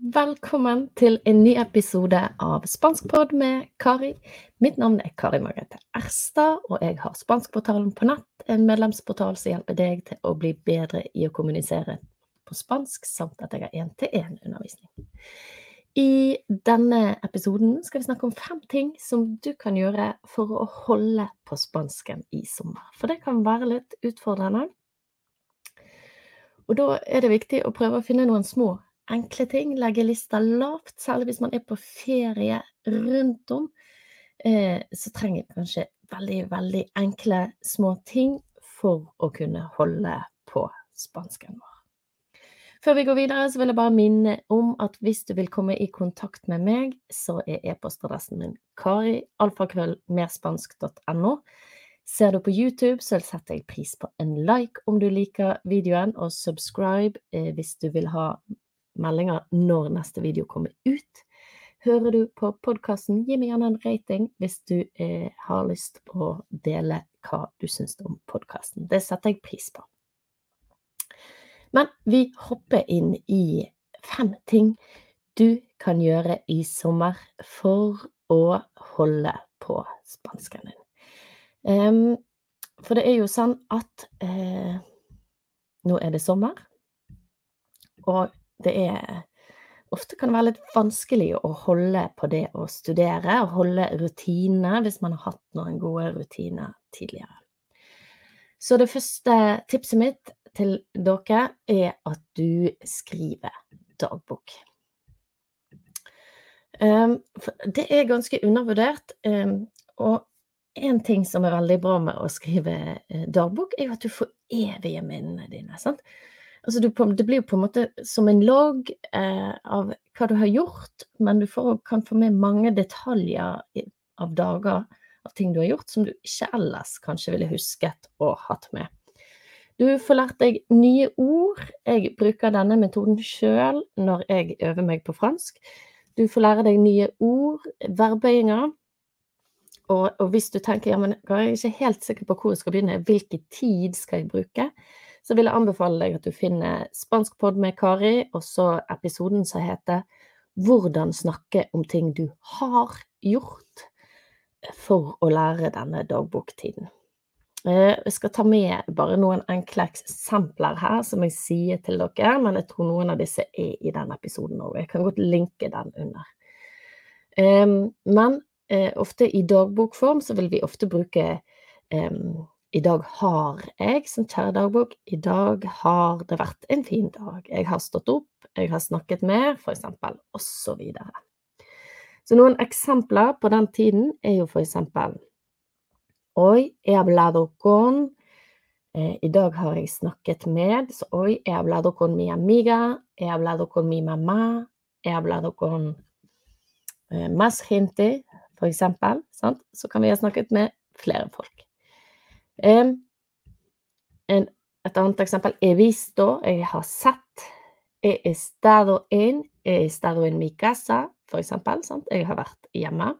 [0.00, 4.14] Velkommen til en ny episode av Spanskpod med Kari.
[4.64, 9.52] Mitt navn er Kari Margrethe Erstad, og jeg har Spanskportalen på nett, en medlemsportal som
[9.52, 11.98] hjelper deg til å bli bedre i å kommunisere
[12.48, 14.88] på spansk, samt at jeg har én-til-én-undervisning.
[16.00, 20.68] I denne episoden skal vi snakke om fem ting som du kan gjøre for å
[20.86, 22.88] holde på spansken i sommer.
[22.96, 24.70] For det kan være litt utfordrende.
[26.70, 28.78] Og da er det viktig å prøve å finne noen små
[29.12, 29.76] enkle ting.
[29.78, 33.70] Legge lista lavt, særlig hvis man er på ferie rundt om.
[34.44, 38.40] Eh, så trenger man kanskje veldig, veldig enkle små ting
[38.80, 40.14] for å kunne holde
[40.50, 41.66] på spansken vår.
[42.80, 45.76] Før vi går videre, så vil jeg bare minne om at hvis du vil komme
[45.76, 51.44] i kontakt med meg, så er e-postadressen min kari.alfakrøllmerspansk.no.
[52.08, 56.16] Ser du på YouTube, så setter jeg pris på en like om du liker videoen,
[56.16, 58.40] og subscribe eh, hvis du vil ha
[58.98, 61.24] meldinger når neste video kommer ut.
[61.84, 66.34] Hører du på podkasten, gi meg gjerne en rating hvis du eh, har lyst å
[66.50, 68.84] dele hva du syns om podkasten.
[68.90, 69.84] Det setter jeg pris på.
[71.72, 73.64] Men vi hopper inn i
[74.04, 74.74] fem ting
[75.38, 78.60] du kan gjøre i sommer for å
[78.96, 80.80] holde på spansken din.
[81.64, 82.16] Um,
[82.84, 84.76] for det er jo sånn at eh,
[85.88, 86.56] nå er det sommer,
[88.08, 88.32] og
[88.64, 89.26] det er
[89.90, 95.00] Ofte kan være litt vanskelig å holde på det å studere, og holde rutiner hvis
[95.02, 97.40] man har hatt noen gode rutiner tidligere.
[98.62, 99.34] Så det første
[99.66, 103.50] tipset mitt til dere er at du skriver
[103.98, 104.54] dagbok.
[106.80, 107.18] Um,
[107.66, 109.64] det er ganske undervurdert, um,
[109.98, 110.22] og
[110.74, 114.12] en ting som er veldig bra med å skrive eh, dagbok, er jo at du
[114.12, 115.78] får evige minnene dine.
[115.82, 115.98] sant?
[116.66, 120.34] Altså, du, det blir jo på en måte som en logg eh, av hva du
[120.36, 123.62] har gjort, men du får, kan få med mange detaljer
[124.20, 124.84] av dager
[125.24, 128.88] av ting du har gjort, som du ikke ellers kanskje ville husket og hatt med.
[129.80, 131.62] Du får lært deg nye ord.
[131.88, 135.56] Jeg bruker denne metoden sjøl når jeg øver meg på fransk.
[136.20, 138.68] Du får lære deg nye ord, verbøyinger.
[139.90, 142.60] Og, og hvis du tenker ja, men jeg er ikke helt sikker på hvor jeg
[142.60, 144.68] skal begynne, hvilken tid skal jeg bruke,
[145.22, 149.64] så vil jeg anbefale deg at du finner Spanskpod med Kari, og så episoden som
[149.64, 150.04] heter
[150.60, 152.26] Hvordan snakke om ting du
[152.58, 153.84] har gjort
[154.76, 156.90] for å lære denne dagboktiden.
[157.68, 162.34] Eh, jeg skal ta med bare noen enkle eksempler her som jeg sier til dere,
[162.42, 164.78] men jeg tror noen av disse er i den episoden òg.
[164.80, 166.36] Jeg kan godt linke den under.
[167.40, 171.28] Men eh, ofte i dagbokform så vil vi ofte bruke
[172.72, 177.42] i dag har jeg som kjære dagbok, i dag har det vært en fin dag.
[177.48, 181.10] Jeg har stått opp, jeg har snakket med, for eksempel, og så videre.
[182.24, 185.16] Så noen eksempler på den tiden er jo for eksempel
[186.38, 188.04] Oi, he hablado con
[188.94, 193.26] eh, I dag har jeg snakket med, så hoy he hablado con mi amiga, he
[193.26, 194.68] hablado con mi mamma,
[195.02, 195.96] he hablado con
[197.10, 198.22] eh, más gente,
[198.58, 199.22] for eksempel.
[199.72, 201.69] Så kan vi ha snakket med flere folk.
[202.62, 202.96] En,
[204.28, 207.46] et annet eksempel he visto, jeg har sett.
[208.02, 211.84] He estado en, he estado en mi casa, for eksempel.
[211.84, 212.08] Sant?
[212.10, 213.12] Jeg har vært hjemme.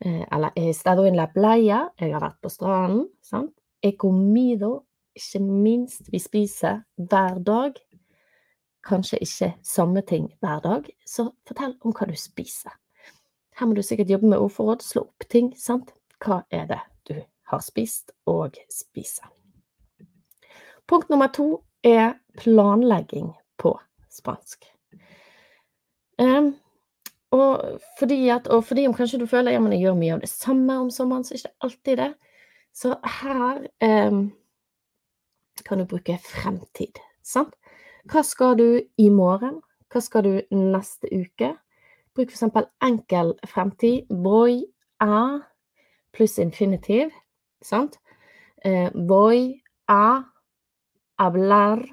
[0.00, 3.06] Eh, eller he estado en la playa, jeg har vært på stranden.
[3.22, 3.54] Sant?
[3.82, 6.10] He comido, ikke minst.
[6.12, 7.78] Vi spiser hver dag.
[8.86, 12.72] Kanskje ikke samme ting hver dag, så fortell om hva du spiser.
[13.58, 15.92] Her må du sikkert jobbe med ordforråd, slå opp ting, sant?
[16.24, 16.80] Hva er det
[17.50, 19.28] har spist og spiser.
[20.90, 23.74] Punkt nummer to er planlegging på
[24.10, 24.64] spansk.
[26.20, 26.56] Um,
[27.30, 30.28] og, fordi at, og fordi om kanskje du føler ja, jeg gjør mye av det
[30.32, 32.10] samme om sommeren, så er det ikke alltid det.
[32.74, 33.62] Så her
[34.10, 34.20] um,
[35.64, 36.98] kan du bruke fremtid.
[37.22, 37.54] Sant?
[38.10, 38.68] Hva skal du
[38.98, 39.60] i morgen?
[39.92, 41.54] Hva skal du neste uke?
[42.14, 42.66] Bruk f.eks.
[42.82, 44.10] enkel fremtid.
[44.10, 44.64] Voy
[45.00, 45.40] a
[46.12, 47.10] pluss infinitiv
[47.64, 47.98] sant?
[48.64, 50.22] Eh, voy a
[51.18, 51.84] hablar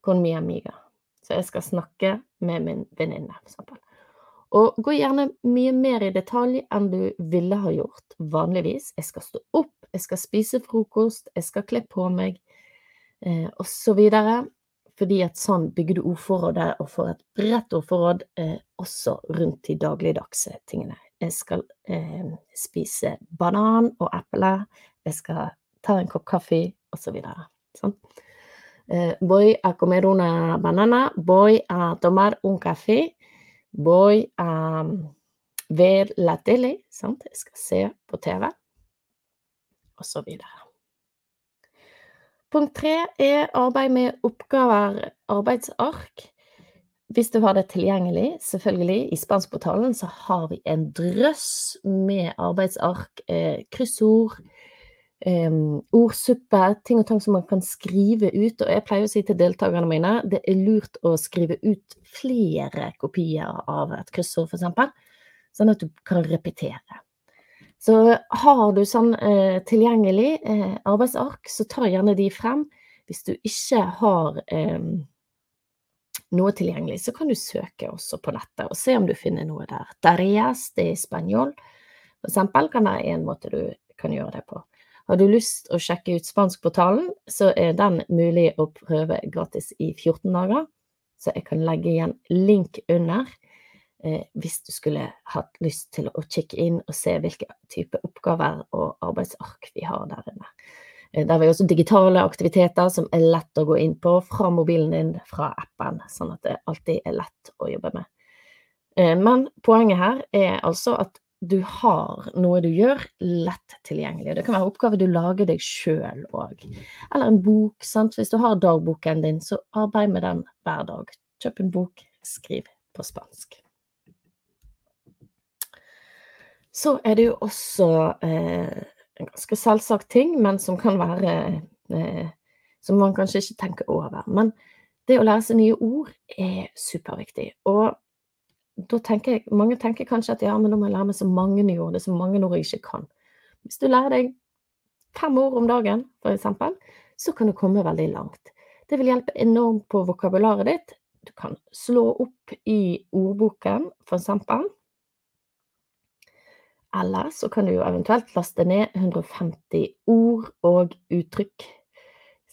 [0.00, 0.74] con mi amiga.
[1.22, 3.78] Så jeg skal snakke med min venninne, for eksempel.
[4.56, 8.92] Og gå gjerne mye mer i detalj enn du ville ha gjort vanligvis.
[8.96, 12.38] Jeg skal stå opp, jeg skal spise frokost, jeg skal kle på meg,
[13.20, 14.00] eh, osv.
[14.98, 19.76] Fordi at sånn bygger du ordforrådet og får et bredt ordforråd eh, også rundt de
[19.78, 20.96] dagligdagse tingene.
[21.20, 24.54] Jeg skal eh, spise banan og eple,
[25.08, 25.52] jeg skal
[25.84, 26.62] ta en kopp kaffe,
[26.94, 27.18] osv.
[27.78, 27.94] Sånn.
[28.88, 33.18] Eh, voy a comer una banana, voy a tomar un café.
[33.70, 35.08] voy um,
[35.68, 37.22] ved la tele, sant?
[37.28, 38.48] Jeg skal se på TV,
[40.26, 40.64] videre.
[42.48, 46.28] Punkt tre er arbeid med oppgaver, arbeidsark.
[47.12, 53.20] Hvis du har det tilgjengelig, selvfølgelig, i spanskportalen så har vi en drøss med arbeidsark,
[53.28, 54.38] eh, kryssord,
[55.26, 55.58] eh,
[55.96, 58.62] ordsuppe, ting og tang som man kan skrive ut.
[58.62, 62.92] Og jeg pleier å si til deltakerne mine det er lurt å skrive ut flere
[63.00, 65.14] kopier av et kryssord, f.eks.,
[65.58, 67.02] sånn at du kan repetere.
[67.78, 67.94] Så
[68.28, 72.64] har du sånn eh, tilgjengelig eh, arbeidsark, så ta gjerne de frem.
[73.08, 74.80] Hvis du ikke har eh,
[76.34, 79.66] noe tilgjengelig, så kan du søke også på nettet og se om du finner noe
[79.70, 79.86] der.
[80.04, 81.54] Tareas de español,
[82.18, 83.62] for eksempel, kan være en måte du
[83.98, 84.60] kan gjøre det på.
[85.08, 89.94] Har du lyst å sjekke ut spanskportalen, så er den mulig å prøve gratis i
[89.94, 90.66] 14 dager.
[91.18, 93.24] Så jeg kan legge igjen link under
[94.04, 98.60] eh, hvis du skulle hatt lyst til å kikke inn og se hvilke type oppgaver
[98.76, 100.52] og arbeidsark vi har der inne.
[101.12, 104.52] Eh, der har vi også digitale aktiviteter som er lett å gå inn på fra
[104.52, 108.10] mobilen din, fra appen, sånn at det alltid er lett å jobbe med.
[109.00, 114.34] Eh, men poenget her er altså at du har noe du gjør lett tilgjengelig.
[114.38, 116.64] Det kan være oppgaver du lager deg sjøl òg.
[117.14, 117.76] Eller en bok.
[117.84, 118.18] sant?
[118.18, 121.12] Hvis du har dagboken din, så arbeid med den hver dag.
[121.42, 123.60] Kjøp en bok, skriv på spansk.
[126.74, 127.90] Så er det jo også
[128.22, 128.82] eh,
[129.18, 131.62] en ganske selvsagt ting, men som kan være
[131.94, 132.26] eh,
[132.82, 134.22] Som man kanskje ikke tenker over.
[134.26, 134.52] Men
[135.08, 137.50] det å lære seg nye ord er superviktig.
[137.66, 137.90] Og
[138.78, 141.26] da tenker jeg Mange tenker kanskje at ja, men nå må jeg lære meg så
[141.26, 141.96] mange nye ord.
[141.96, 143.08] Det er så mange ord jeg ikke kan.
[143.66, 144.30] Hvis du lærer deg
[145.18, 146.76] fem ord om dagen, eksempel,
[147.18, 148.52] så kan du komme veldig langt.
[148.88, 150.94] Det vil hjelpe enormt på vokabularet ditt.
[151.26, 154.68] Du kan slå opp i ordboken, eksempel.
[156.96, 161.66] Eller så kan du jo eventuelt laste ned 150 ord og uttrykk